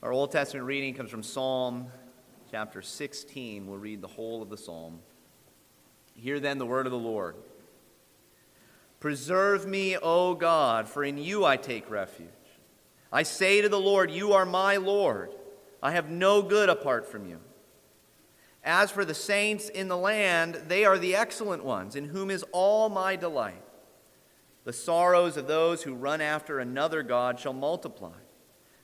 [0.00, 1.88] Our Old Testament reading comes from Psalm
[2.52, 3.66] chapter 16.
[3.66, 5.00] We'll read the whole of the psalm.
[6.14, 7.34] Hear then the word of the Lord.
[9.00, 12.28] Preserve me, O God, for in you I take refuge.
[13.12, 15.34] I say to the Lord, You are my Lord.
[15.82, 17.40] I have no good apart from you.
[18.62, 22.44] As for the saints in the land, they are the excellent ones, in whom is
[22.52, 23.64] all my delight.
[24.62, 28.14] The sorrows of those who run after another God shall multiply.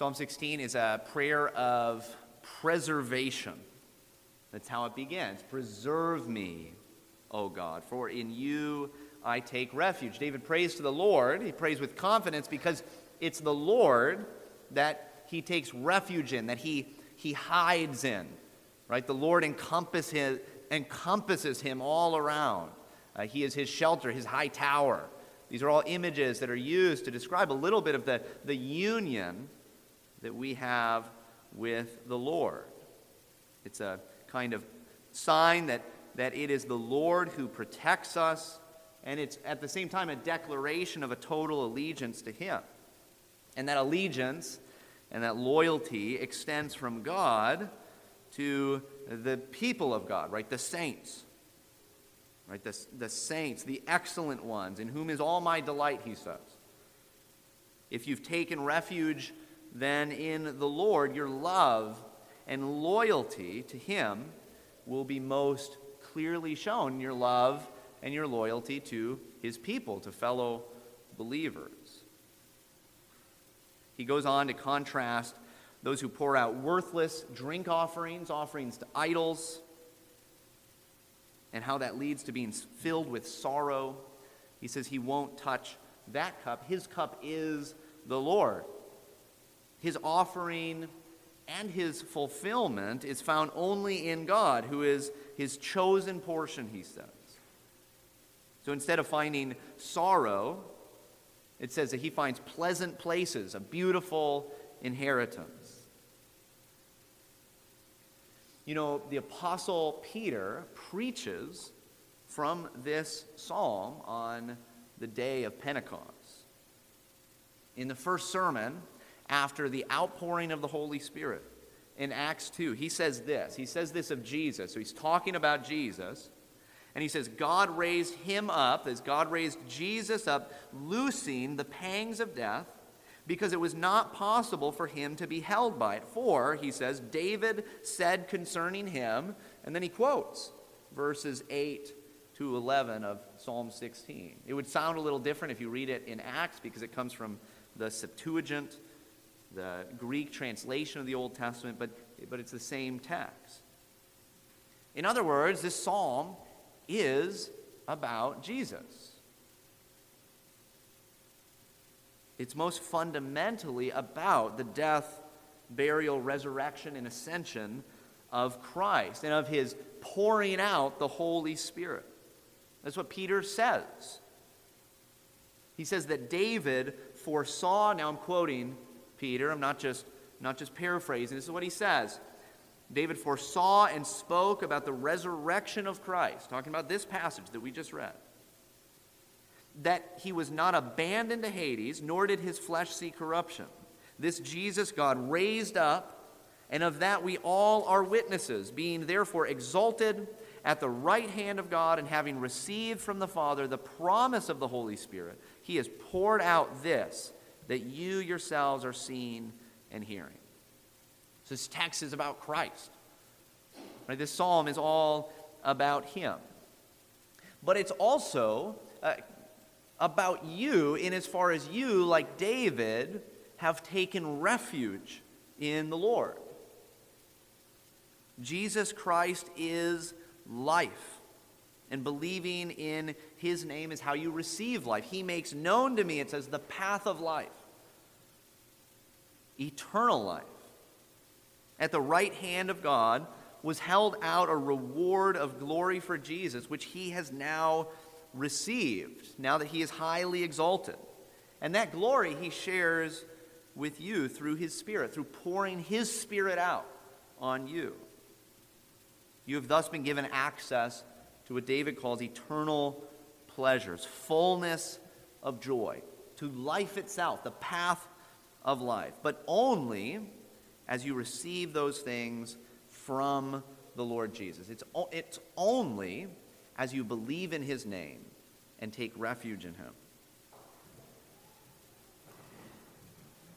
[0.00, 2.06] Psalm 16 is a prayer of
[2.62, 3.52] preservation.
[4.50, 5.42] That's how it begins.
[5.42, 6.72] Preserve me,
[7.30, 10.18] O God, for in you I take refuge.
[10.18, 11.42] David prays to the Lord.
[11.42, 12.82] He prays with confidence because
[13.20, 14.24] it's the Lord
[14.70, 18.26] that he takes refuge in, that he, he hides in.
[18.88, 19.06] Right?
[19.06, 20.38] The Lord encompass his,
[20.70, 22.70] encompasses him all around.
[23.14, 25.10] Uh, he is his shelter, his high tower.
[25.50, 28.56] These are all images that are used to describe a little bit of the, the
[28.56, 29.50] union
[30.22, 31.10] that we have
[31.52, 32.64] with the Lord.
[33.64, 34.64] It's a kind of
[35.12, 35.82] sign that,
[36.14, 38.58] that it is the Lord who protects us,
[39.04, 42.60] and it's at the same time a declaration of a total allegiance to Him.
[43.56, 44.60] And that allegiance
[45.10, 47.68] and that loyalty extends from God
[48.32, 50.48] to the people of God, right?
[50.48, 51.24] The saints.
[52.46, 52.62] Right?
[52.62, 56.38] The, the saints, the excellent ones, in whom is all my delight, he says.
[57.90, 59.32] If you've taken refuge
[59.74, 62.02] then in the Lord, your love
[62.46, 64.26] and loyalty to him
[64.86, 67.00] will be most clearly shown.
[67.00, 67.66] Your love
[68.02, 70.64] and your loyalty to his people, to fellow
[71.16, 72.04] believers.
[73.96, 75.36] He goes on to contrast
[75.82, 79.60] those who pour out worthless drink offerings, offerings to idols,
[81.52, 83.96] and how that leads to being filled with sorrow.
[84.60, 85.76] He says he won't touch
[86.08, 86.64] that cup.
[86.68, 87.74] His cup is
[88.06, 88.64] the Lord.
[89.80, 90.86] His offering
[91.48, 97.04] and his fulfillment is found only in God, who is his chosen portion, he says.
[98.62, 100.62] So instead of finding sorrow,
[101.58, 104.52] it says that he finds pleasant places, a beautiful
[104.82, 105.76] inheritance.
[108.64, 111.72] You know, the Apostle Peter preaches
[112.26, 114.56] from this psalm on
[114.98, 116.46] the day of Pentecost.
[117.76, 118.80] In the first sermon,
[119.30, 121.42] after the outpouring of the Holy Spirit.
[121.96, 123.56] In Acts 2, he says this.
[123.56, 124.72] He says this of Jesus.
[124.72, 126.30] So he's talking about Jesus.
[126.94, 132.18] And he says, God raised him up, as God raised Jesus up, loosing the pangs
[132.18, 132.66] of death,
[133.26, 136.04] because it was not possible for him to be held by it.
[136.08, 140.50] For, he says, David said concerning him, and then he quotes
[140.96, 141.94] verses 8
[142.38, 144.40] to 11 of Psalm 16.
[144.46, 147.12] It would sound a little different if you read it in Acts because it comes
[147.12, 147.38] from
[147.76, 148.78] the Septuagint
[149.54, 151.90] the Greek translation of the Old Testament, but,
[152.28, 153.62] but it's the same text.
[154.94, 156.36] In other words, this psalm
[156.88, 157.50] is
[157.88, 159.12] about Jesus.
[162.38, 165.22] It's most fundamentally about the death,
[165.68, 167.84] burial, resurrection, and ascension
[168.32, 172.06] of Christ and of his pouring out the Holy Spirit.
[172.82, 174.20] That's what Peter says.
[175.76, 178.76] He says that David foresaw, now I'm quoting
[179.20, 179.50] Peter.
[179.50, 180.06] I'm not just,
[180.40, 181.36] not just paraphrasing.
[181.36, 182.18] This is what he says.
[182.92, 187.70] David foresaw and spoke about the resurrection of Christ, talking about this passage that we
[187.70, 188.14] just read.
[189.82, 193.66] That he was not abandoned to Hades, nor did his flesh see corruption.
[194.18, 196.16] This Jesus God raised up,
[196.68, 200.26] and of that we all are witnesses, being therefore exalted
[200.64, 204.58] at the right hand of God, and having received from the Father the promise of
[204.58, 207.32] the Holy Spirit, he has poured out this
[207.70, 209.52] that you yourselves are seeing
[209.92, 210.38] and hearing.
[211.44, 212.90] So this text is about Christ.
[214.08, 214.18] Right?
[214.18, 215.32] This psalm is all
[215.62, 216.34] about him.
[217.62, 218.74] But it's also
[219.04, 219.14] uh,
[220.00, 223.22] about you in as far as you, like David,
[223.58, 225.22] have taken refuge
[225.60, 226.38] in the Lord.
[228.40, 230.12] Jesus Christ is
[230.48, 231.20] life.
[231.88, 235.04] And believing in his name is how you receive life.
[235.04, 237.46] He makes known to me, it says, the path of life,
[239.60, 240.44] eternal life.
[241.78, 243.26] At the right hand of God
[243.62, 247.88] was held out a reward of glory for Jesus, which he has now
[248.34, 250.96] received, now that he is highly exalted.
[251.60, 253.24] And that glory he shares
[253.74, 256.86] with you through his Spirit, through pouring his Spirit out
[257.38, 257.94] on you.
[259.44, 261.02] You have thus been given access
[261.46, 263.02] to what David calls eternal
[263.46, 264.98] pleasures, fullness
[265.42, 266.02] of joy,
[266.36, 268.06] to life itself, the path
[268.62, 270.20] of life, but only
[270.88, 272.56] as you receive those things
[272.88, 273.62] from
[273.96, 274.68] the Lord Jesus.
[274.68, 276.26] It's, it's only
[276.76, 278.24] as you believe in his name
[278.78, 279.92] and take refuge in him.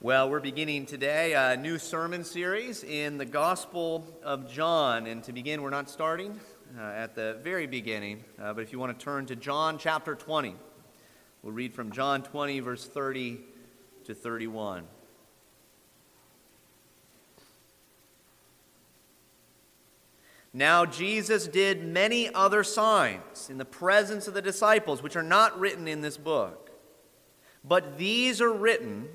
[0.01, 5.07] Well, we're beginning today a new sermon series in the Gospel of John.
[5.07, 6.37] And to begin, we're not starting
[6.77, 10.13] uh, at the very beginning, uh, but if you want to turn to John chapter
[10.13, 10.55] 20,
[11.41, 13.39] we'll read from John 20, verse 30
[14.03, 14.83] to 31.
[20.53, 25.59] Now, Jesus did many other signs in the presence of the disciples, which are not
[25.59, 26.69] written in this book.
[27.63, 29.07] But these are written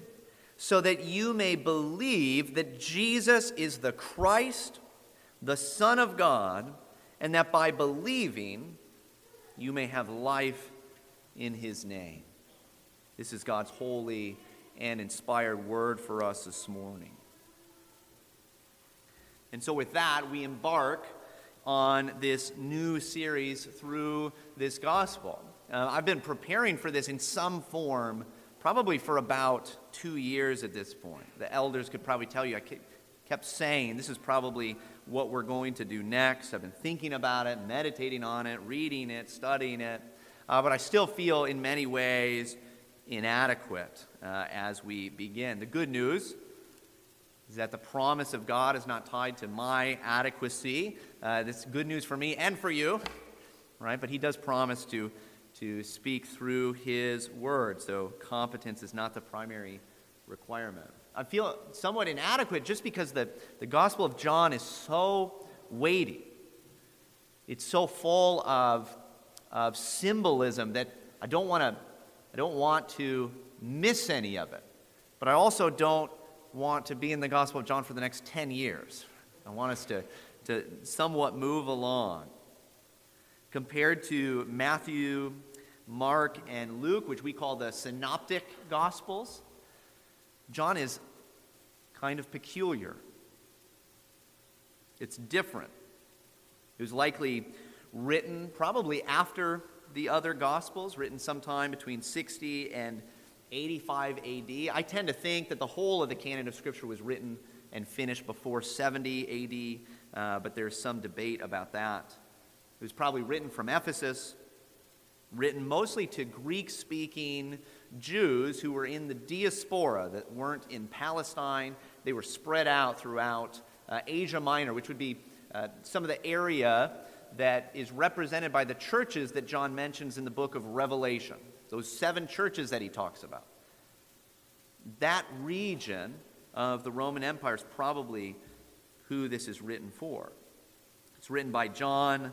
[0.56, 4.80] so that you may believe that Jesus is the Christ,
[5.40, 6.74] the Son of God,
[7.20, 8.76] and that by believing
[9.56, 10.72] you may have life
[11.36, 12.24] in his name.
[13.16, 14.36] This is God's holy
[14.76, 17.16] and inspired word for us this morning.
[19.52, 21.06] And so, with that, we embark
[21.66, 25.42] on this new series through this gospel.
[25.72, 28.24] Uh, I've been preparing for this in some form
[28.60, 31.26] probably for about two years at this point.
[31.38, 32.62] The elders could probably tell you, I
[33.28, 34.76] kept saying, this is probably
[35.06, 36.54] what we're going to do next.
[36.54, 40.00] I've been thinking about it, meditating on it, reading it, studying it.
[40.48, 42.56] Uh, but I still feel in many ways
[43.06, 45.60] inadequate uh, as we begin.
[45.60, 46.34] The good news
[47.48, 50.98] is that the promise of God is not tied to my adequacy.
[51.22, 53.00] Uh, this is good news for me and for you,
[53.78, 54.00] right?
[54.00, 55.10] But He does promise to
[55.58, 57.82] to speak through his word.
[57.82, 59.80] So competence is not the primary
[60.26, 60.86] requirement.
[61.16, 63.28] I feel somewhat inadequate just because the,
[63.58, 66.24] the Gospel of John is so weighty.
[67.48, 68.96] It's so full of,
[69.50, 71.80] of symbolism that I don't want to
[72.32, 74.62] I don't want to miss any of it.
[75.18, 76.10] But I also don't
[76.58, 79.06] want to be in the Gospel of John for the next 10 years.
[79.46, 80.02] I want us to,
[80.44, 82.24] to somewhat move along.
[83.50, 85.32] Compared to Matthew
[85.86, 89.40] Mark, and Luke, which we call the synoptic gospels,
[90.50, 91.00] John is
[91.94, 92.94] kind of peculiar.
[95.00, 95.70] It's different.
[96.78, 97.46] It was likely
[97.94, 99.64] written probably after
[99.94, 103.00] the other gospels, written sometime between 60 and
[103.50, 104.70] 85 AD.
[104.72, 107.38] I tend to think that the whole of the canon of Scripture was written
[107.72, 109.84] and finished before 70
[110.14, 112.14] AD, uh, but there's some debate about that.
[112.80, 114.34] It was probably written from Ephesus
[115.32, 117.58] written mostly to Greek speaking
[117.98, 121.76] Jews who were in the diaspora that weren't in Palestine.
[122.04, 125.18] They were spread out throughout uh, Asia Minor, which would be
[125.54, 126.92] uh, some of the area
[127.36, 131.36] that is represented by the churches that John mentions in the book of Revelation,
[131.68, 133.46] those seven churches that he talks about.
[135.00, 136.14] That region
[136.54, 138.36] of the Roman Empire is probably
[139.08, 140.32] who this is written for.
[141.16, 142.32] It's written by John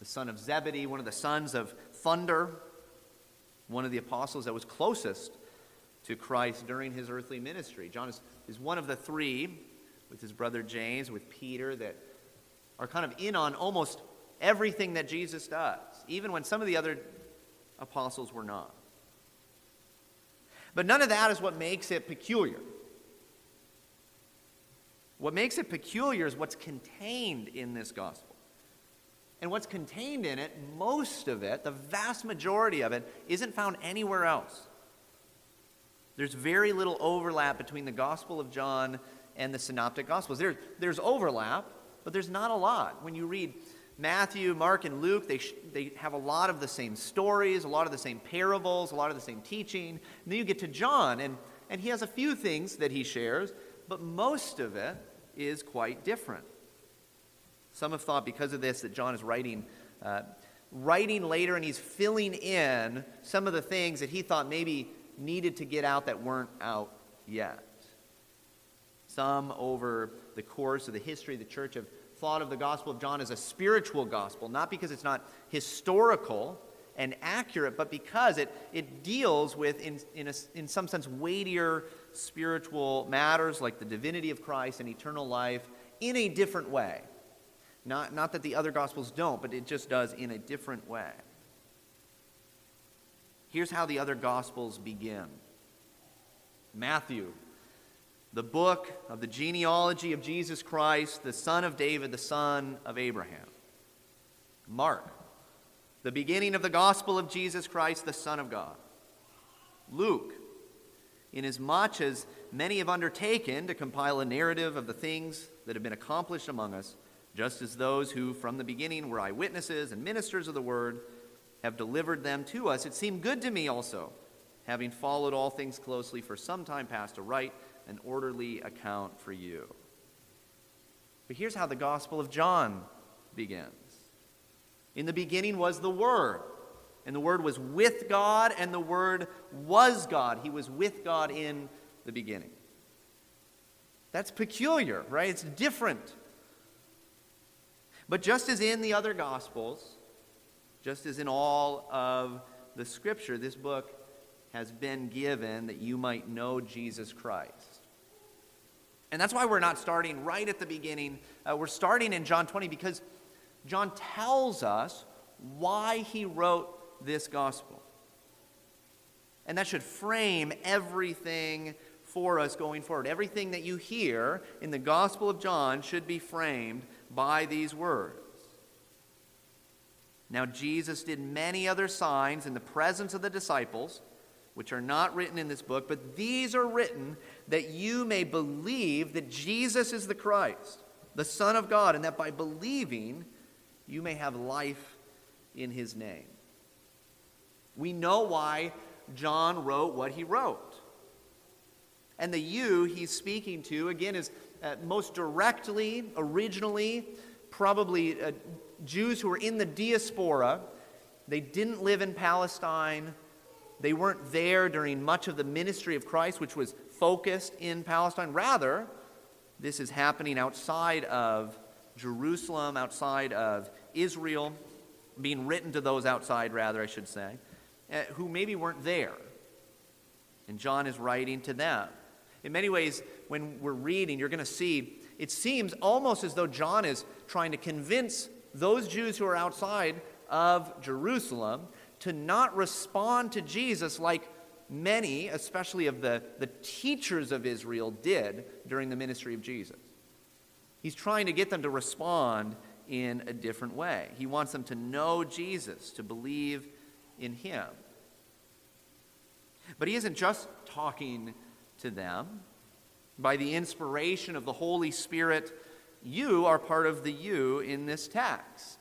[0.00, 2.56] the son of Zebedee, one of the sons of thunder,
[3.68, 5.36] one of the apostles that was closest
[6.04, 7.90] to Christ during his earthly ministry.
[7.90, 9.60] John is, is one of the three,
[10.08, 11.96] with his brother James, with Peter, that
[12.78, 14.00] are kind of in on almost
[14.40, 16.98] everything that Jesus does, even when some of the other
[17.80, 18.74] apostles were not.
[20.74, 22.60] But none of that is what makes it peculiar.
[25.18, 28.36] What makes it peculiar is what's contained in this gospel.
[29.42, 33.76] And what's contained in it, most of it, the vast majority of it, isn't found
[33.82, 34.68] anywhere else.
[36.16, 39.00] There's very little overlap between the Gospel of John
[39.36, 40.38] and the Synoptic Gospels.
[40.38, 41.64] There, there's overlap,
[42.04, 43.02] but there's not a lot.
[43.02, 43.54] When you read
[44.00, 47.68] Matthew, Mark, and Luke, they, sh- they have a lot of the same stories, a
[47.68, 49.90] lot of the same parables, a lot of the same teaching.
[49.90, 51.36] And then you get to John, and,
[51.68, 53.52] and he has a few things that he shares,
[53.88, 54.96] but most of it
[55.36, 56.44] is quite different.
[57.72, 59.66] Some have thought because of this that John is writing,
[60.02, 60.22] uh,
[60.72, 64.88] writing later and he's filling in some of the things that he thought maybe
[65.18, 66.92] needed to get out that weren't out
[67.26, 67.64] yet.
[69.08, 71.86] Some over the course of the history of the church have
[72.20, 76.60] thought of the Gospel of John as a spiritual gospel, not because it's not historical
[76.96, 81.84] and accurate, but because it, it deals with, in, in, a, in some sense, weightier
[82.12, 87.00] spiritual matters like the divinity of Christ and eternal life in a different way.
[87.84, 91.10] Not, not that the other Gospels don't, but it just does in a different way.
[93.48, 95.26] Here's how the other Gospels begin
[96.74, 97.32] Matthew,
[98.32, 102.96] the book of the genealogy of Jesus Christ, the son of David, the son of
[102.98, 103.48] Abraham.
[104.68, 105.10] Mark,
[106.02, 108.76] the beginning of the gospel of Jesus Christ, the Son of God.
[109.90, 110.32] Luke,
[111.32, 115.92] inasmuch as many have undertaken to compile a narrative of the things that have been
[115.92, 116.94] accomplished among us,
[117.34, 121.00] just as those who from the beginning were eyewitnesses and ministers of the word
[121.64, 124.12] have delivered them to us, it seemed good to me also,
[124.64, 127.52] having followed all things closely for some time past, to write
[127.88, 129.72] an orderly account for you.
[131.28, 132.82] But here's how the Gospel of John
[133.34, 133.70] begins
[134.94, 136.42] In the beginning was the Word,
[137.06, 139.28] and the Word was with God, and the Word
[139.66, 140.40] was God.
[140.42, 141.68] He was with God in
[142.04, 142.50] the beginning.
[144.12, 145.28] That's peculiar, right?
[145.28, 146.14] It's different
[148.10, 149.96] but just as in the other Gospels,
[150.82, 152.42] just as in all of
[152.74, 153.94] the Scripture, this book
[154.52, 157.69] has been given that you might know Jesus Christ.
[159.12, 161.18] And that's why we're not starting right at the beginning.
[161.48, 163.02] Uh, we're starting in John 20 because
[163.66, 165.04] John tells us
[165.58, 167.82] why he wrote this gospel.
[169.46, 171.74] And that should frame everything
[172.04, 173.06] for us going forward.
[173.06, 178.16] Everything that you hear in the Gospel of John should be framed by these words.
[180.28, 184.00] Now, Jesus did many other signs in the presence of the disciples,
[184.60, 187.16] which are not written in this book, but these are written
[187.48, 190.82] that you may believe that Jesus is the Christ,
[191.14, 193.24] the Son of God, and that by believing
[193.86, 194.98] you may have life
[195.54, 196.26] in his name.
[197.74, 198.74] We know why
[199.14, 200.74] John wrote what he wrote.
[202.18, 204.30] And the you he's speaking to, again, is
[204.62, 207.06] uh, most directly, originally,
[207.48, 208.32] probably uh,
[208.84, 210.60] Jews who were in the diaspora.
[211.28, 213.14] They didn't live in Palestine.
[213.80, 218.32] They weren't there during much of the ministry of Christ, which was focused in Palestine.
[218.32, 218.86] Rather,
[219.58, 221.58] this is happening outside of
[221.96, 224.52] Jerusalem, outside of Israel,
[225.20, 227.38] being written to those outside, rather, I should say,
[227.92, 229.12] uh, who maybe weren't there.
[230.48, 231.88] And John is writing to them.
[232.42, 236.46] In many ways, when we're reading, you're going to see it seems almost as though
[236.46, 241.68] John is trying to convince those Jews who are outside of Jerusalem
[242.00, 244.28] to not respond to Jesus like
[244.68, 249.76] many, especially of the, the teachers of Israel, did during the ministry of Jesus.
[250.82, 252.56] He's trying to get them to respond
[252.88, 254.08] in a different way.
[254.18, 256.66] He wants them to know Jesus, to believe
[257.18, 257.66] in him.
[259.78, 261.34] But he isn't just talking
[261.78, 262.40] to them.
[263.18, 265.52] By the inspiration of the Holy Spirit,
[266.02, 268.78] you are part of the you in this text.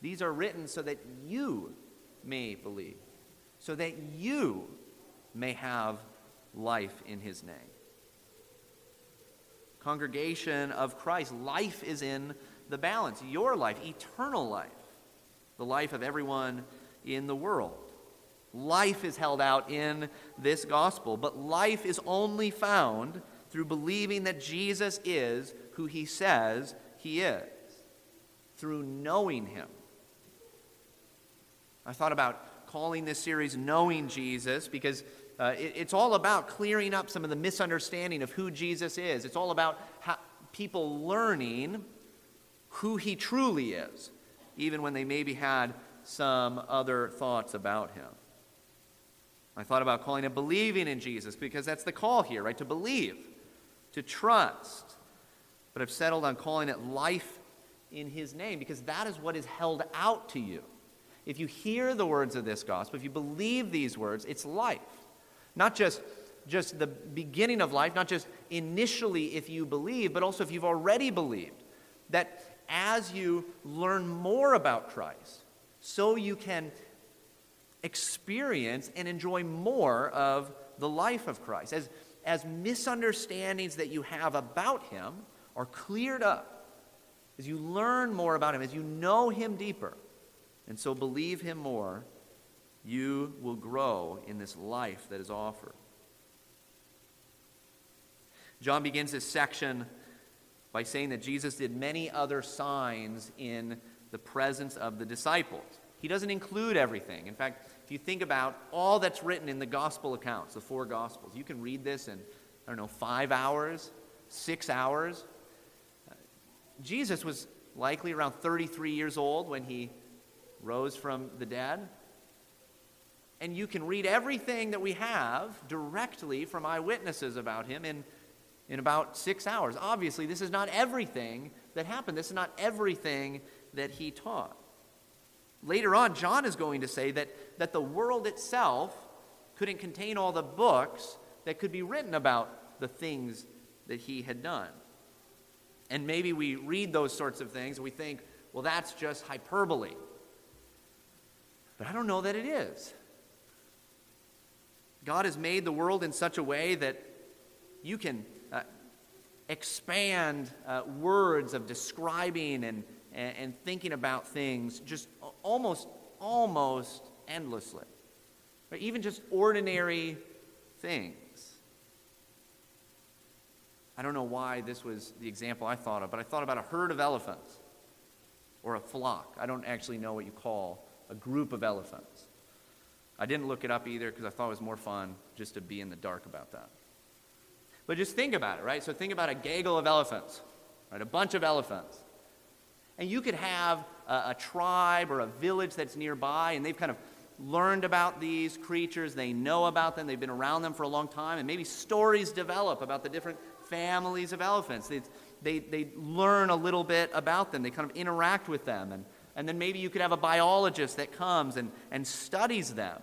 [0.00, 1.74] These are written so that you
[2.24, 2.98] may believe,
[3.58, 4.68] so that you
[5.34, 5.98] may have
[6.54, 7.54] life in his name.
[9.80, 12.34] Congregation of Christ, life is in
[12.68, 13.22] the balance.
[13.28, 14.70] Your life, eternal life,
[15.58, 16.64] the life of everyone
[17.04, 17.92] in the world.
[18.54, 24.40] Life is held out in this gospel, but life is only found through believing that
[24.40, 27.42] Jesus is who he says he is,
[28.56, 29.68] through knowing him.
[31.84, 35.02] I thought about calling this series Knowing Jesus because
[35.38, 39.24] uh, it, it's all about clearing up some of the misunderstanding of who Jesus is.
[39.24, 40.16] It's all about how,
[40.52, 41.84] people learning
[42.68, 44.10] who he truly is,
[44.56, 45.74] even when they maybe had
[46.04, 48.06] some other thoughts about him.
[49.56, 52.56] I thought about calling it believing in Jesus because that's the call here, right?
[52.58, 53.16] To believe,
[53.92, 54.96] to trust.
[55.74, 57.38] But I've settled on calling it life
[57.90, 60.62] in his name because that is what is held out to you.
[61.24, 64.80] If you hear the words of this gospel, if you believe these words, it's life.
[65.54, 66.02] Not just
[66.46, 70.64] just the beginning of life, not just initially if you believe, but also if you've
[70.64, 71.62] already believed.
[72.10, 75.44] That as you learn more about Christ,
[75.80, 76.72] so you can
[77.82, 81.72] experience and enjoy more of the life of Christ.
[81.72, 81.88] As,
[82.24, 85.14] as misunderstandings that you have about him
[85.56, 86.66] are cleared up,
[87.38, 89.96] as you learn more about him, as you know him deeper,
[90.72, 92.02] and so believe him more,
[92.82, 95.74] you will grow in this life that is offered.
[98.62, 99.84] John begins this section
[100.72, 103.76] by saying that Jesus did many other signs in
[104.12, 105.78] the presence of the disciples.
[106.00, 107.26] He doesn't include everything.
[107.26, 110.86] In fact, if you think about all that's written in the gospel accounts, the four
[110.86, 112.18] gospels, you can read this in,
[112.66, 113.90] I don't know, five hours,
[114.30, 115.26] six hours.
[116.10, 116.14] Uh,
[116.80, 119.90] Jesus was likely around 33 years old when he
[120.62, 121.88] rose from the dead.
[123.40, 128.04] And you can read everything that we have directly from eyewitnesses about him in,
[128.68, 129.74] in about six hours.
[129.78, 133.40] Obviously, this is not everything that happened, this is not everything
[133.74, 134.56] that he taught.
[135.64, 138.96] Later on, John is going to say that, that the world itself
[139.56, 143.46] couldn't contain all the books that could be written about the things
[143.86, 144.68] that he had done.
[145.90, 148.20] And maybe we read those sorts of things and we think,
[148.52, 149.92] well, that's just hyperbole.
[151.82, 152.94] But I don't know that it is.
[155.04, 157.02] God has made the world in such a way that
[157.82, 158.60] you can uh,
[159.48, 165.08] expand uh, words of describing and, and, and thinking about things just
[165.42, 165.88] almost,
[166.20, 167.82] almost endlessly.
[168.70, 168.80] Right?
[168.80, 170.18] Even just ordinary
[170.78, 171.56] things.
[173.98, 176.58] I don't know why this was the example I thought of, but I thought about
[176.58, 177.56] a herd of elephants
[178.62, 179.36] or a flock.
[179.36, 182.26] I don't actually know what you call a group of elephants.
[183.18, 185.60] I didn't look it up either because I thought it was more fun just to
[185.60, 186.68] be in the dark about that.
[187.86, 188.82] But just think about it, right?
[188.82, 190.40] So think about a gaggle of elephants,
[190.90, 191.00] right?
[191.00, 191.98] A bunch of elephants.
[192.98, 196.90] And you could have a, a tribe or a village that's nearby, and they've kind
[196.90, 196.96] of
[197.38, 199.14] learned about these creatures.
[199.14, 200.06] They know about them.
[200.06, 201.38] They've been around them for a long time.
[201.38, 204.88] And maybe stories develop about the different families of elephants.
[204.88, 205.02] They,
[205.42, 207.62] they, they learn a little bit about them.
[207.62, 208.92] They kind of interact with them.
[208.92, 209.04] And,
[209.36, 213.00] and then maybe you could have a biologist that comes and, and studies them,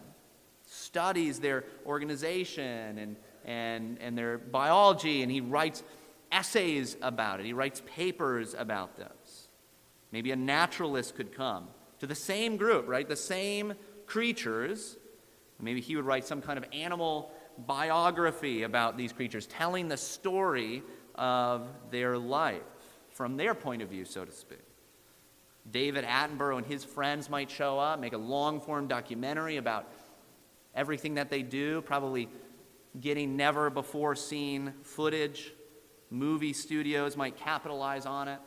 [0.66, 3.16] studies their organization and,
[3.46, 5.84] and, and their biology, and he writes
[6.32, 7.46] essays about it.
[7.46, 9.48] He writes papers about this.
[10.12, 11.68] Maybe a naturalist could come
[12.00, 13.08] to the same group, right?
[13.08, 13.74] The same
[14.06, 14.98] creatures.
[15.60, 20.84] Maybe he would write some kind of animal biography about these creatures, telling the story
[21.16, 22.62] of their life
[23.10, 24.69] from their point of view, so to speak.
[25.70, 29.88] David Attenborough and his friends might show up, make a long form documentary about
[30.74, 32.30] everything that they do, probably
[33.00, 35.54] getting never before seen footage.
[36.10, 38.40] Movie studios might capitalize on it,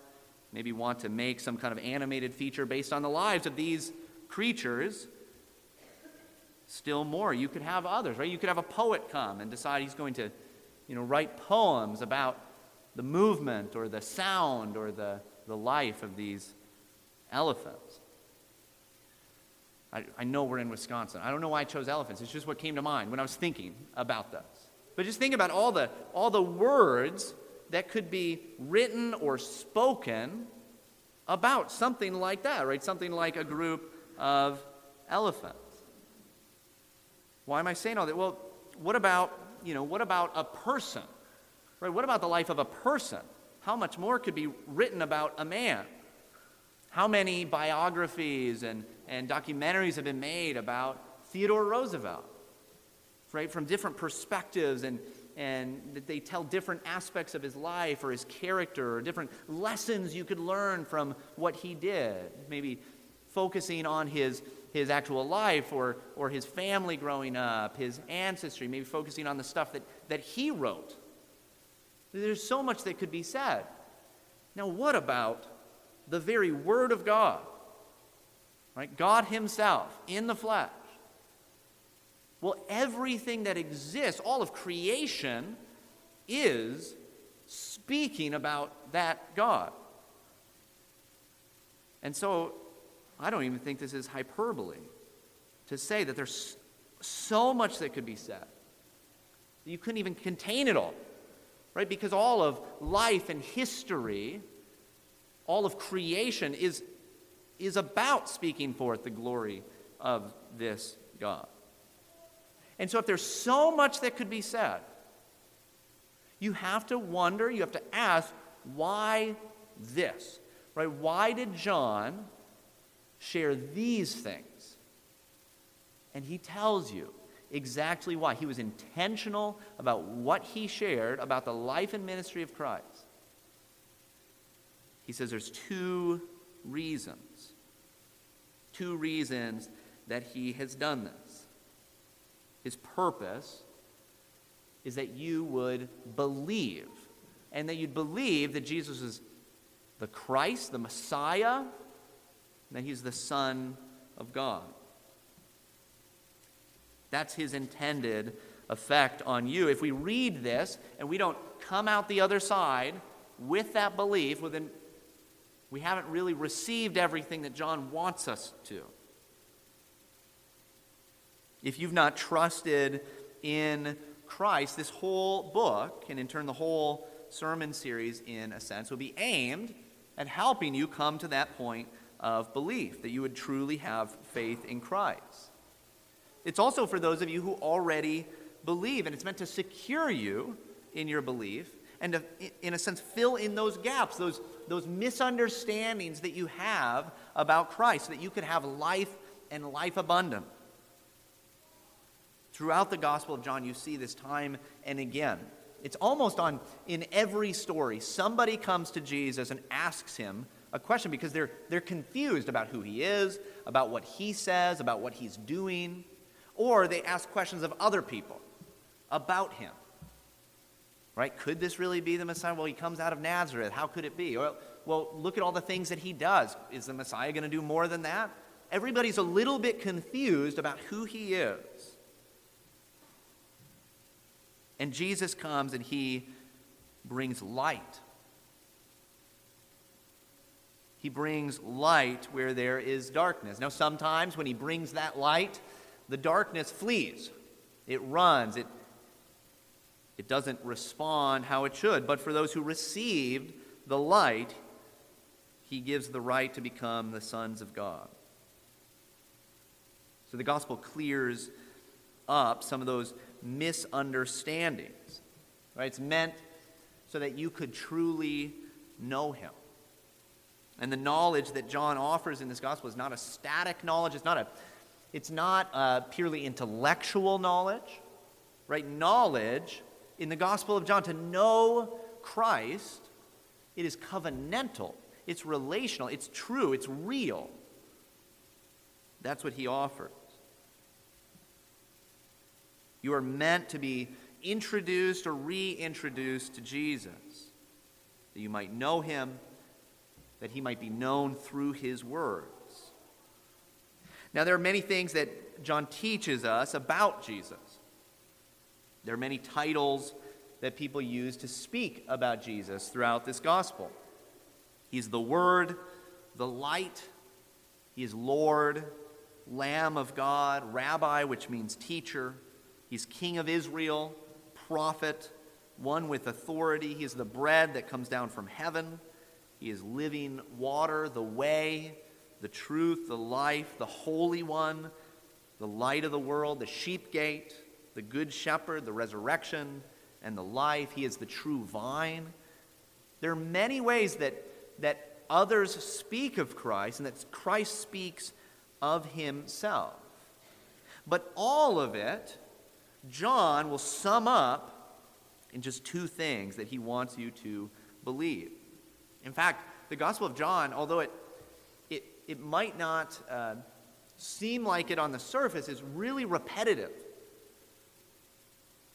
[0.53, 3.93] maybe want to make some kind of animated feature based on the lives of these
[4.29, 5.07] creatures.
[6.67, 8.31] Still more, you could have others, right?
[8.31, 10.31] You could have a poet come and decide he's going to,
[10.89, 12.41] you know, write poems about
[12.97, 16.55] the movement or the sound or the, the life of these
[17.33, 18.01] elephants.
[19.93, 21.21] I, I know we're in Wisconsin.
[21.23, 22.21] I don't know why I chose elephants.
[22.21, 24.69] It's just what came to mind when I was thinking about this.
[24.97, 27.35] But just think about all the, all the words
[27.71, 30.47] that could be written or spoken
[31.27, 32.83] about something like that, right?
[32.83, 34.63] Something like a group of
[35.09, 35.57] elephants.
[37.45, 38.17] Why am I saying all that?
[38.17, 38.39] Well,
[38.81, 41.03] what about, you know, what about a person?
[41.81, 41.93] Right?
[41.93, 43.21] What about the life of a person?
[43.61, 45.85] How much more could be written about a man?
[46.93, 52.27] How many biographies and, and documentaries have been made about Theodore Roosevelt,
[53.33, 53.51] right?
[53.51, 54.99] From different perspectives, and,
[55.35, 60.15] and that they tell different aspects of his life or his character, or different lessons
[60.15, 62.31] you could learn from what he did.
[62.51, 62.83] Maybe
[63.29, 64.43] focusing on his,
[64.75, 69.45] his actual life or, or his family growing up, his ancestry, maybe focusing on the
[69.45, 70.95] stuff that, that he wrote.
[72.13, 73.65] There's so much that could be said.
[74.55, 75.47] Now, what about
[76.09, 77.41] the very Word of God,
[78.75, 78.95] right?
[78.97, 80.71] God Himself in the flesh.
[82.41, 85.57] Well, everything that exists, all of creation,
[86.27, 86.95] is
[87.47, 89.73] speaking about that God.
[92.03, 92.55] And so,
[93.21, 94.79] I don't even think this is hyperbole
[95.69, 96.57] to say that there's
[97.01, 98.45] so much that could be said.
[99.65, 100.95] You couldn't even contain it all,
[101.75, 101.89] right?
[101.89, 104.41] Because all of life and history
[105.53, 106.83] all of creation is,
[107.59, 109.63] is about speaking forth the glory
[110.01, 111.47] of this God.
[112.79, 114.81] And so, if there's so much that could be said,
[116.39, 118.33] you have to wonder, you have to ask,
[118.75, 119.37] why
[119.95, 120.41] this?
[120.75, 120.91] Right?
[120.91, 122.25] Why did John
[123.19, 124.77] share these things?
[126.15, 127.13] And he tells you
[127.51, 128.37] exactly why.
[128.37, 132.92] He was intentional about what he shared about the life and ministry of Christ.
[135.13, 136.23] He says there's two
[136.65, 137.53] reasons.
[138.73, 139.69] Two reasons
[140.07, 141.43] that he has done this.
[142.65, 143.63] His purpose
[144.85, 146.89] is that you would believe,
[147.53, 149.21] and that you'd believe that Jesus is
[149.99, 151.69] the Christ, the Messiah, and
[152.71, 153.77] that he's the Son
[154.17, 154.65] of God.
[157.11, 158.39] That's his intended
[158.71, 159.69] effect on you.
[159.69, 162.95] If we read this and we don't come out the other side
[163.39, 164.71] with that belief, well, then
[165.73, 168.83] we haven't really received everything that John wants us to.
[171.63, 173.01] If you've not trusted
[173.43, 178.91] in Christ, this whole book, and in turn the whole sermon series, in a sense,
[178.91, 179.75] will be aimed
[180.19, 181.89] at helping you come to that point
[182.21, 185.53] of belief, that you would truly have faith in Christ.
[186.45, 188.27] It's also for those of you who already
[188.67, 190.59] believe, and it's meant to secure you
[190.93, 191.71] in your belief
[192.03, 192.23] and to,
[192.61, 198.07] in a sense, fill in those gaps, those, those misunderstandings that you have about Christ,
[198.07, 199.17] so that you could have life
[199.51, 200.45] and life abundant.
[202.53, 205.39] Throughout the Gospel of John, you see this time and again.
[205.83, 208.01] It's almost on in every story.
[208.01, 212.81] Somebody comes to Jesus and asks him a question because they're, they're confused about who
[212.83, 216.05] he is, about what he says, about what he's doing.
[216.57, 218.41] Or they ask questions of other people
[219.11, 219.73] about him.
[221.15, 221.37] Right?
[221.37, 222.55] Could this really be the Messiah?
[222.55, 223.73] Well, he comes out of Nazareth.
[223.73, 224.37] How could it be?
[224.37, 226.57] Well, well look at all the things that he does.
[226.71, 228.31] Is the Messiah going to do more than that?
[228.71, 231.97] Everybody's a little bit confused about who he is.
[234.79, 236.27] And Jesus comes and he
[237.05, 238.01] brings light.
[240.97, 243.61] He brings light where there is darkness.
[243.61, 245.61] Now, sometimes when he brings that light,
[246.09, 247.31] the darkness flees,
[247.87, 248.67] it runs, it,
[250.23, 252.07] it doesn't respond how it should.
[252.07, 253.55] But for those who received
[253.89, 254.55] the light,
[255.63, 258.07] he gives the right to become the sons of God.
[260.31, 261.51] So the gospel clears
[262.29, 265.23] up some of those misunderstandings.
[265.75, 265.87] Right?
[265.87, 266.35] It's meant
[267.09, 268.55] so that you could truly
[269.01, 269.51] know him.
[270.79, 274.25] And the knowledge that John offers in this gospel is not a static knowledge, it's
[274.25, 274.47] not a
[275.13, 278.01] it's not a purely intellectual knowledge,
[278.67, 278.87] right?
[278.89, 279.83] Knowledge
[280.19, 283.09] in the Gospel of John, to know Christ,
[283.77, 284.95] it is covenantal,
[285.27, 287.51] it's relational, it's true, it's real.
[289.23, 290.11] That's what he offers.
[293.03, 294.09] You are meant to be
[294.43, 297.51] introduced or reintroduced to Jesus,
[298.35, 299.39] that you might know him,
[300.41, 302.93] that he might be known through his words.
[304.35, 307.72] Now, there are many things that John teaches us about Jesus.
[309.05, 310.15] There are many titles
[310.61, 313.91] that people use to speak about Jesus throughout this gospel.
[314.91, 315.77] He's the Word,
[316.37, 317.03] the Light,
[317.97, 318.85] He is Lord,
[319.51, 322.37] Lamb of God, Rabbi, which means teacher.
[322.89, 324.15] He's King of Israel,
[324.69, 325.31] prophet,
[325.79, 326.95] one with authority.
[326.95, 329.01] He is the bread that comes down from heaven.
[329.59, 331.97] He is living water, the way,
[332.41, 334.91] the truth, the life, the Holy One,
[335.59, 337.55] the light of the world, the sheep gate,
[337.95, 339.83] the good shepherd, the resurrection,
[340.23, 340.93] and the life.
[340.93, 342.33] He is the true vine.
[343.21, 344.35] There are many ways that,
[344.81, 348.33] that others speak of Christ and that Christ speaks
[348.81, 349.95] of himself.
[351.07, 352.39] But all of it,
[353.09, 355.01] John will sum up
[355.53, 357.71] in just two things that he wants you to
[358.05, 358.53] believe.
[359.25, 361.13] In fact, the Gospel of John, although it
[361.91, 363.57] it it might not uh,
[364.17, 366.93] seem like it on the surface, is really repetitive.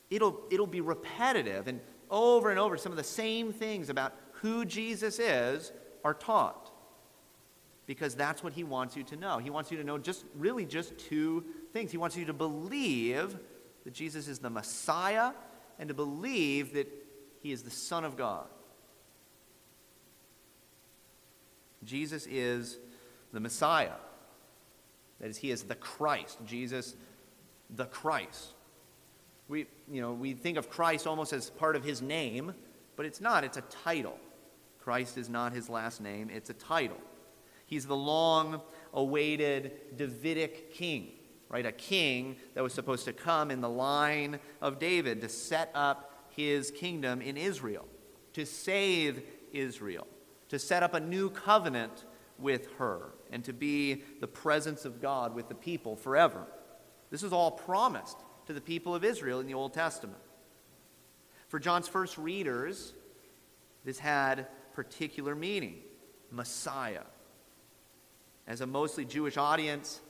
[0.09, 4.65] It'll, it'll be repetitive, and over and over, some of the same things about who
[4.65, 5.71] Jesus is
[6.03, 6.71] are taught.
[7.85, 9.37] Because that's what he wants you to know.
[9.37, 11.91] He wants you to know just really just two things.
[11.91, 13.37] He wants you to believe
[13.85, 15.31] that Jesus is the Messiah
[15.79, 16.87] and to believe that
[17.41, 18.47] he is the Son of God.
[21.83, 22.77] Jesus is
[23.31, 23.93] the Messiah.
[25.19, 26.95] That is, he is the Christ, Jesus,
[27.69, 28.53] the Christ.
[29.47, 32.53] We, you know, we think of Christ almost as part of his name,
[32.95, 34.17] but it's not, it's a title.
[34.79, 36.97] Christ is not his last name, it's a title.
[37.65, 38.61] He's the long
[38.93, 41.11] awaited Davidic king,
[41.49, 41.65] right?
[41.65, 46.25] A king that was supposed to come in the line of David to set up
[46.29, 47.85] his kingdom in Israel,
[48.33, 50.07] to save Israel,
[50.49, 52.05] to set up a new covenant
[52.39, 56.45] with her and to be the presence of God with the people forever.
[57.09, 60.19] This is all promised to the people of Israel in the Old Testament.
[61.49, 62.93] For John's first readers,
[63.85, 65.79] this had particular meaning
[66.31, 67.03] Messiah.
[68.47, 70.01] As a mostly Jewish audience,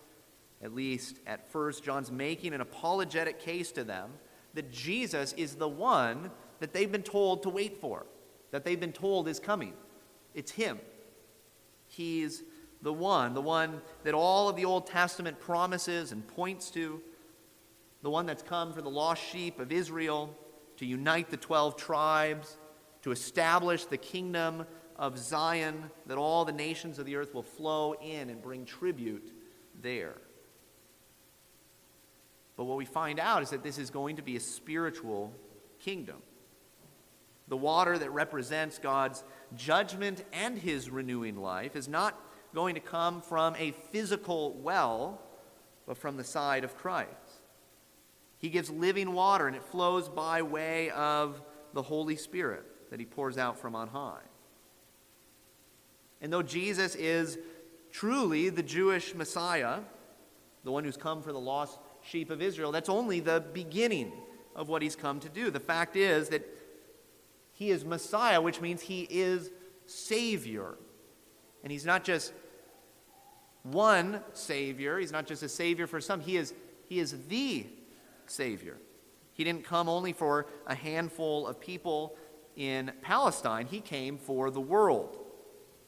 [0.63, 4.11] at least at first, John's making an apologetic case to them
[4.53, 8.05] that Jesus is the one that they've been told to wait for,
[8.51, 9.73] that they've been told is coming.
[10.33, 10.79] It's Him.
[11.87, 12.43] He's
[12.81, 17.01] the one, the one that all of the Old Testament promises and points to,
[18.01, 20.35] the one that's come for the lost sheep of Israel
[20.77, 22.57] to unite the 12 tribes,
[23.01, 27.93] to establish the kingdom of Zion, that all the nations of the earth will flow
[27.93, 29.31] in and bring tribute
[29.81, 30.15] there.
[32.55, 35.31] But what we find out is that this is going to be a spiritual
[35.79, 36.17] kingdom.
[37.47, 39.23] The water that represents God's
[39.55, 42.19] judgment and his renewing life is not
[42.53, 45.21] going to come from a physical well,
[45.85, 47.11] but from the side of Christ.
[48.37, 51.41] He gives living water, and it flows by way of
[51.73, 54.21] the Holy Spirit that he pours out from on high.
[56.21, 57.37] And though Jesus is
[57.91, 59.79] truly the Jewish Messiah,
[60.63, 64.11] the one who's come for the lost sheep of Israel, that's only the beginning
[64.55, 65.51] of what he's come to do.
[65.51, 66.47] The fact is that
[67.53, 69.49] he is Messiah, which means he is
[69.85, 70.75] Savior.
[71.63, 72.33] And he's not just
[73.63, 76.53] one Savior, he's not just a Savior for some, he is,
[76.87, 77.65] he is the
[78.29, 78.77] Savior.
[79.33, 82.17] He didn't come only for a handful of people
[82.55, 85.19] in Palestine, he came for the world.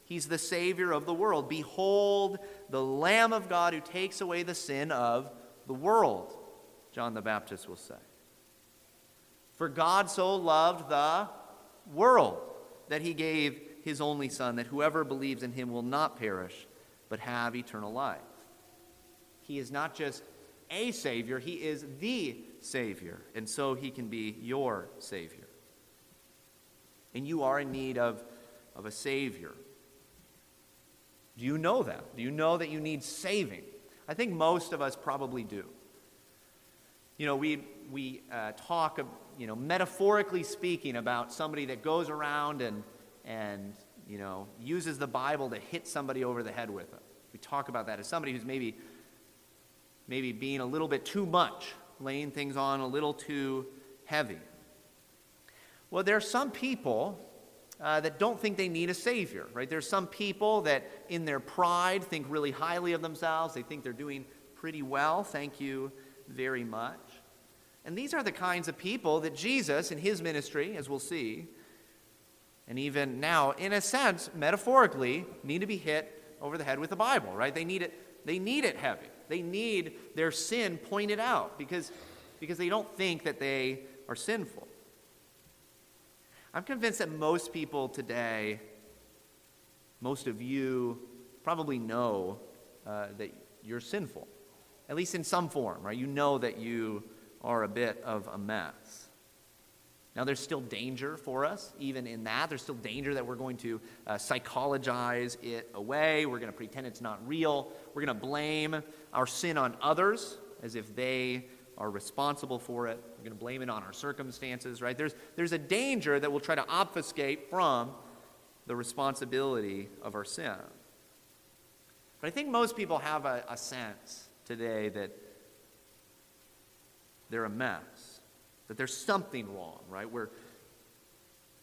[0.04, 1.48] He's the Savior of the world.
[1.48, 5.30] Behold, the Lamb of God who takes away the sin of
[5.66, 6.36] the world,
[6.92, 7.94] John the Baptist will say.
[9.54, 11.28] For God so loved the
[11.92, 12.38] world
[12.88, 16.66] that he gave his only Son, that whoever believes in him will not perish,
[17.08, 18.18] but have eternal life.
[19.42, 20.22] He is not just
[20.70, 25.46] a Savior, he is the Savior, and so he can be your Savior.
[27.14, 28.22] And you are in need of,
[28.76, 29.52] of a Savior.
[31.36, 32.16] Do you know that?
[32.16, 33.62] Do you know that you need saving?
[34.08, 35.64] I think most of us probably do.
[37.16, 39.00] You know, we, we uh, talk,
[39.38, 42.82] you know, metaphorically speaking, about somebody that goes around and,
[43.24, 43.74] and,
[44.08, 47.00] you know, uses the Bible to hit somebody over the head with it.
[47.32, 48.76] We talk about that as somebody who's maybe,
[50.10, 51.68] maybe being a little bit too much,
[52.00, 53.64] laying things on a little too
[54.04, 54.40] heavy.
[55.88, 57.24] Well, there are some people
[57.80, 59.70] uh, that don't think they need a Savior, right?
[59.70, 63.54] There's some people that, in their pride, think really highly of themselves.
[63.54, 64.24] They think they're doing
[64.56, 65.22] pretty well.
[65.22, 65.92] Thank you
[66.26, 66.98] very much.
[67.84, 71.46] And these are the kinds of people that Jesus, in his ministry, as we'll see,
[72.66, 76.90] and even now, in a sense, metaphorically, need to be hit over the head with
[76.90, 77.54] the Bible, right?
[77.54, 79.06] They need it, they need it heavy.
[79.30, 81.90] They need their sin pointed out because,
[82.38, 84.68] because they don't think that they are sinful.
[86.52, 88.60] I'm convinced that most people today,
[90.02, 90.98] most of you,
[91.42, 92.40] probably know
[92.86, 94.28] uh, that you're sinful
[94.90, 95.96] at least in some form, right?
[95.96, 97.04] You know that you
[97.42, 99.08] are a bit of a mess.
[100.16, 102.48] Now, there's still danger for us, even in that.
[102.48, 106.26] There's still danger that we're going to uh, psychologize it away.
[106.26, 107.72] We're going to pretend it's not real.
[107.94, 108.82] We're going to blame
[109.14, 111.46] our sin on others as if they
[111.78, 113.02] are responsible for it.
[113.16, 114.98] We're going to blame it on our circumstances, right?
[114.98, 117.92] There's, there's a danger that we'll try to obfuscate from
[118.66, 120.56] the responsibility of our sin.
[122.20, 125.10] But I think most people have a, a sense today that
[127.30, 127.80] they're a mess,
[128.70, 130.08] that there's something wrong, right?
[130.08, 130.28] We're,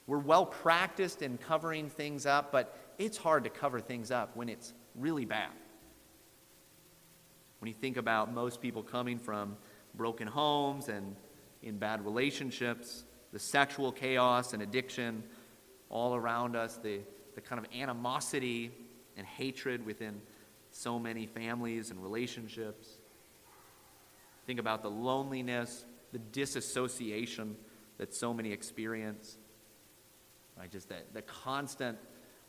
[0.08, 4.50] we're well practiced in covering things up, but it's hard to cover things up when
[4.50, 5.52] it's really bad.
[7.60, 9.56] When you think about most people coming from
[9.96, 11.16] broken homes and
[11.64, 15.24] in bad relationships, the sexual chaos and addiction
[15.90, 17.00] all around us, the,
[17.36, 18.70] the kind of animosity
[19.16, 20.22] and hatred within
[20.72, 22.90] so many families and relationships.
[24.46, 27.56] Think about the loneliness, the disassociation
[27.98, 29.38] that so many experience.
[30.58, 30.72] Right?
[30.72, 31.98] Just that the constant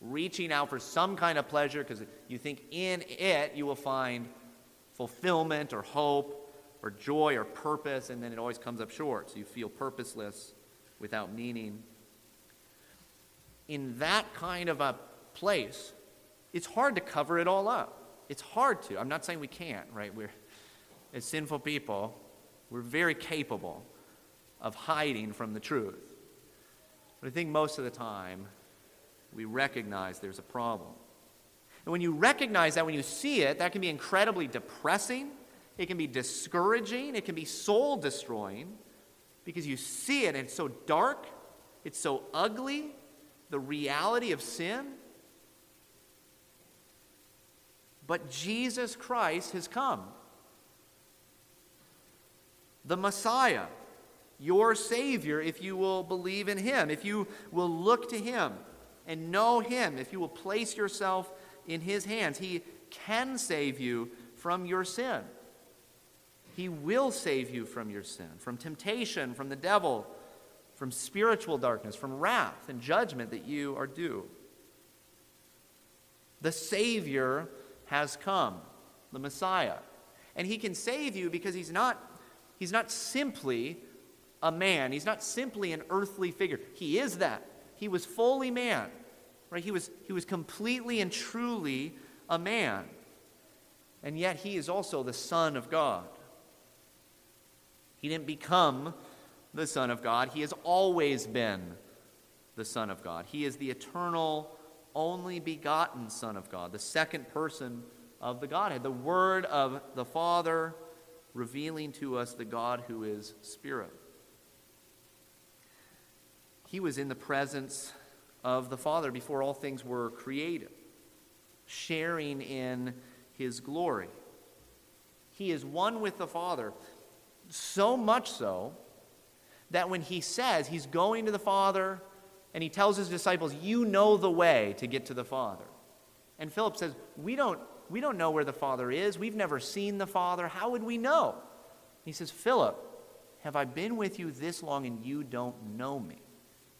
[0.00, 4.28] reaching out for some kind of pleasure because you think in it you will find
[4.94, 6.38] fulfillment or hope
[6.82, 9.30] or joy or purpose, and then it always comes up short.
[9.30, 10.54] So you feel purposeless
[11.00, 11.82] without meaning.
[13.66, 14.96] In that kind of a
[15.34, 15.92] place,
[16.52, 18.24] it's hard to cover it all up.
[18.28, 18.98] It's hard to.
[18.98, 20.14] I'm not saying we can't, right?
[20.14, 20.30] We're,
[21.12, 22.18] as sinful people,
[22.70, 23.84] we're very capable
[24.60, 26.14] of hiding from the truth.
[27.20, 28.46] But I think most of the time,
[29.34, 30.90] we recognize there's a problem.
[31.84, 35.30] And when you recognize that, when you see it, that can be incredibly depressing
[35.78, 37.14] It can be discouraging.
[37.14, 38.76] It can be soul destroying
[39.44, 41.26] because you see it and it's so dark,
[41.84, 42.94] it's so ugly,
[43.48, 44.88] the reality of sin.
[48.06, 50.04] But Jesus Christ has come.
[52.88, 53.66] The Messiah,
[54.40, 58.54] your Savior, if you will believe in Him, if you will look to Him
[59.06, 61.30] and know Him, if you will place yourself
[61.66, 65.20] in His hands, He can save you from your sin.
[66.56, 70.06] He will save you from your sin, from temptation, from the devil,
[70.74, 74.24] from spiritual darkness, from wrath and judgment that you are due.
[76.40, 77.48] The Savior
[77.86, 78.62] has come,
[79.12, 79.78] the Messiah.
[80.34, 82.00] And he can save you because he's not,
[82.58, 83.78] he's not simply
[84.42, 84.92] a man.
[84.92, 86.60] He's not simply an earthly figure.
[86.74, 87.44] He is that.
[87.76, 88.90] He was fully man.
[89.50, 89.64] Right?
[89.64, 91.94] He was, he was completely and truly
[92.28, 92.84] a man.
[94.02, 96.04] And yet he is also the Son of God.
[97.96, 98.94] He didn't become
[99.54, 100.30] the Son of God.
[100.32, 101.74] He has always been
[102.56, 103.26] the Son of God.
[103.26, 104.56] He is the eternal
[104.94, 107.82] only begotten Son of God, the second person
[108.20, 110.74] of the Godhead, the Word of the Father
[111.38, 113.92] revealing to us the God who is Spirit.
[116.66, 117.92] He was in the presence
[118.44, 120.70] of the Father before all things were created,
[121.66, 122.92] sharing in
[123.32, 124.08] his glory.
[125.30, 126.72] He is one with the Father,
[127.48, 128.74] so much so
[129.70, 132.02] that when he says he's going to the Father
[132.52, 135.64] and he tells his disciples, You know the way to get to the Father.
[136.38, 139.18] And Philip says, We don't, we don't know where the Father is.
[139.18, 140.48] We've never seen the Father.
[140.48, 141.36] How would we know?
[142.04, 142.76] He says, Philip,
[143.40, 146.20] have I been with you this long and you don't know me?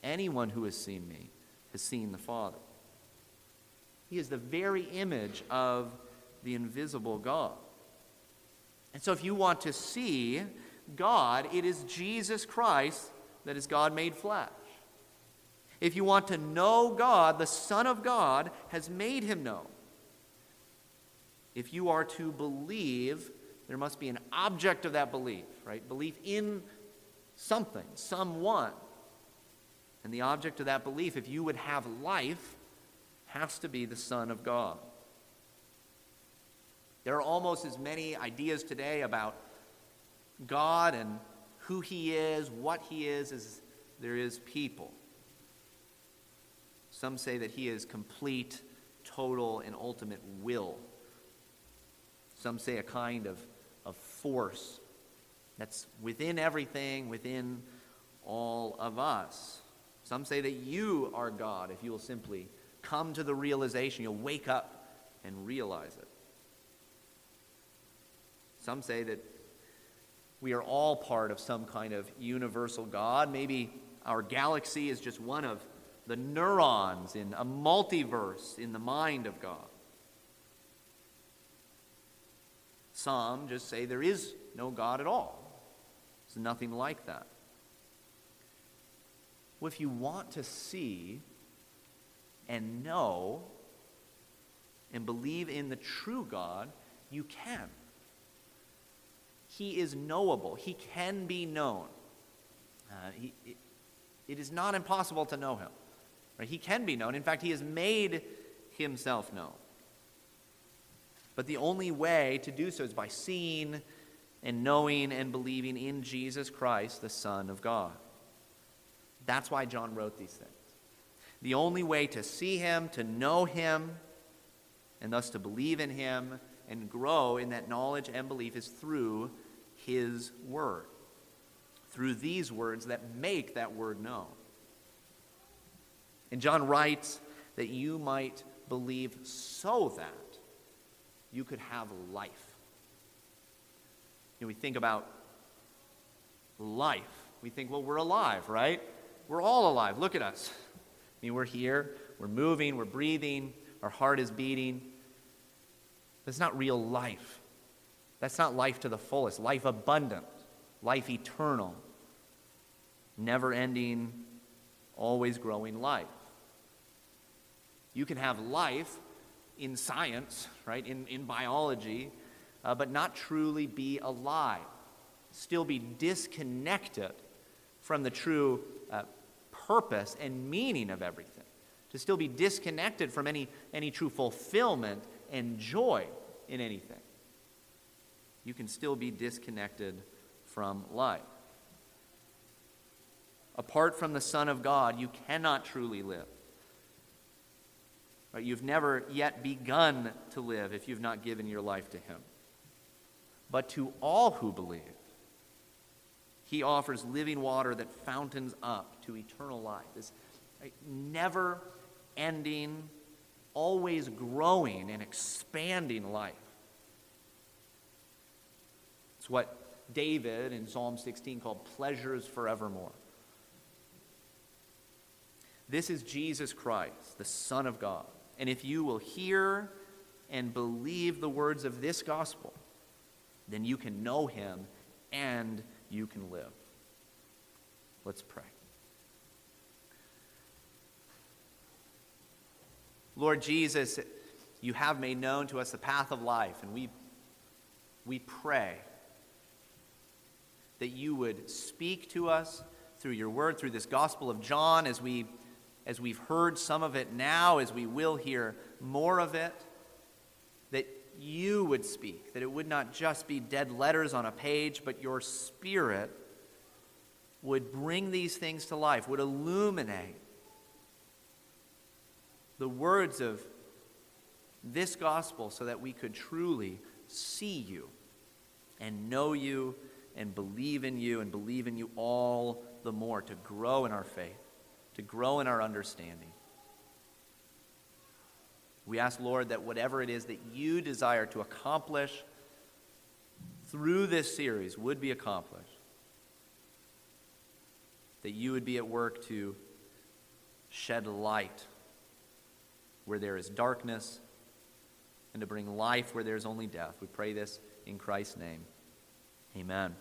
[0.02, 1.30] Anyone who has seen me
[1.72, 2.58] has seen the Father.
[4.08, 5.92] He is the very image of
[6.42, 7.52] the invisible God.
[8.94, 10.42] And so, if you want to see
[10.96, 13.10] God, it is Jesus Christ
[13.44, 14.48] that is God made flesh.
[15.80, 19.66] If you want to know God, the Son of God has made him known.
[21.58, 23.32] If you are to believe,
[23.66, 25.86] there must be an object of that belief, right?
[25.88, 26.62] Belief in
[27.34, 28.70] something, someone.
[30.04, 32.54] And the object of that belief, if you would have life,
[33.26, 34.78] has to be the Son of God.
[37.02, 39.34] There are almost as many ideas today about
[40.46, 41.18] God and
[41.56, 43.62] who He is, what He is, as
[44.00, 44.92] there is people.
[46.92, 48.62] Some say that he is complete,
[49.02, 50.78] total, and ultimate will.
[52.38, 53.38] Some say a kind of,
[53.84, 54.80] of force
[55.58, 57.62] that's within everything, within
[58.24, 59.60] all of us.
[60.04, 62.48] Some say that you are God if you will simply
[62.80, 66.08] come to the realization, you'll wake up and realize it.
[68.60, 69.24] Some say that
[70.40, 73.32] we are all part of some kind of universal God.
[73.32, 73.72] Maybe
[74.06, 75.64] our galaxy is just one of
[76.06, 79.66] the neurons in a multiverse in the mind of God.
[82.98, 85.62] Some just say there is no God at all.
[86.26, 87.28] There's nothing like that.
[89.60, 91.22] Well, if you want to see
[92.48, 93.44] and know
[94.92, 96.72] and believe in the true God,
[97.08, 97.68] you can.
[99.46, 101.86] He is knowable, He can be known.
[102.90, 103.56] Uh, he, it,
[104.26, 105.68] it is not impossible to know Him.
[106.36, 106.48] Right?
[106.48, 107.14] He can be known.
[107.14, 108.22] In fact, he has made
[108.70, 109.52] himself known.
[111.38, 113.80] But the only way to do so is by seeing
[114.42, 117.92] and knowing and believing in Jesus Christ, the Son of God.
[119.24, 120.50] That's why John wrote these things.
[121.40, 123.92] The only way to see him, to know him,
[125.00, 129.30] and thus to believe in him and grow in that knowledge and belief is through
[129.86, 130.86] his word,
[131.90, 134.26] through these words that make that word known.
[136.32, 137.20] And John writes
[137.54, 140.27] that you might believe so that
[141.32, 142.30] you could have life.
[144.38, 145.06] You know, we think about
[146.58, 147.02] life.
[147.42, 148.82] We think, well, we're alive, right?
[149.28, 149.98] We're all alive.
[149.98, 150.50] Look at us.
[150.74, 154.82] I mean, we're here, we're moving, we're breathing, our heart is beating.
[156.24, 157.40] That's not real life.
[158.20, 160.24] That's not life to the fullest, life abundant,
[160.82, 161.74] life eternal,
[163.16, 164.12] never ending,
[164.96, 166.06] always growing life.
[167.94, 168.94] You can have life
[169.58, 172.10] in science, right, in, in biology,
[172.64, 174.60] uh, but not truly be alive.
[175.30, 177.12] Still be disconnected
[177.80, 179.02] from the true uh,
[179.50, 181.44] purpose and meaning of everything.
[181.90, 186.06] To still be disconnected from any, any true fulfillment and joy
[186.48, 187.00] in anything.
[188.44, 190.02] you can still be disconnected
[190.46, 191.20] from life.
[193.56, 196.26] Apart from the Son of God, you cannot truly live.
[198.38, 198.46] Right?
[198.46, 202.18] You've never yet begun to live if you've not given your life to Him.
[203.50, 204.80] But to all who believe,
[206.44, 209.86] He offers living water that fountains up to eternal life.
[209.96, 210.12] This
[210.86, 211.60] never
[212.16, 212.88] ending,
[213.54, 216.34] always growing and expanding life.
[219.18, 222.92] It's what David in Psalm 16 called pleasures forevermore.
[225.68, 228.06] This is Jesus Christ, the Son of God.
[228.38, 229.70] And if you will hear
[230.30, 232.52] and believe the words of this gospel,
[233.48, 234.66] then you can know him
[235.12, 236.52] and you can live.
[238.04, 238.44] Let's pray.
[243.16, 243.98] Lord Jesus,
[244.60, 246.88] you have made known to us the path of life, and we,
[248.06, 248.76] we pray
[250.78, 252.62] that you would speak to us
[253.00, 255.26] through your word, through this Gospel of John, as, we,
[255.88, 259.54] as we've heard some of it now, as we will hear more of it,
[260.70, 260.86] that
[261.18, 265.02] you would speak, that it would not just be dead letters on a page, but
[265.02, 266.10] your Spirit
[267.42, 270.16] would bring these things to life, would illuminate
[272.58, 273.40] the words of
[274.62, 277.88] this gospel so that we could truly see you
[278.78, 279.74] and know you
[280.16, 284.04] and believe in you and believe in you all the more to grow in our
[284.04, 284.47] faith,
[284.98, 286.32] to grow in our understanding.
[288.84, 292.24] We ask, Lord, that whatever it is that you desire to accomplish
[293.66, 295.78] through this series would be accomplished.
[298.22, 299.54] That you would be at work to
[300.68, 301.66] shed light
[303.04, 304.18] where there is darkness
[305.32, 306.96] and to bring life where there is only death.
[307.00, 308.64] We pray this in Christ's name.
[309.56, 309.94] Amen.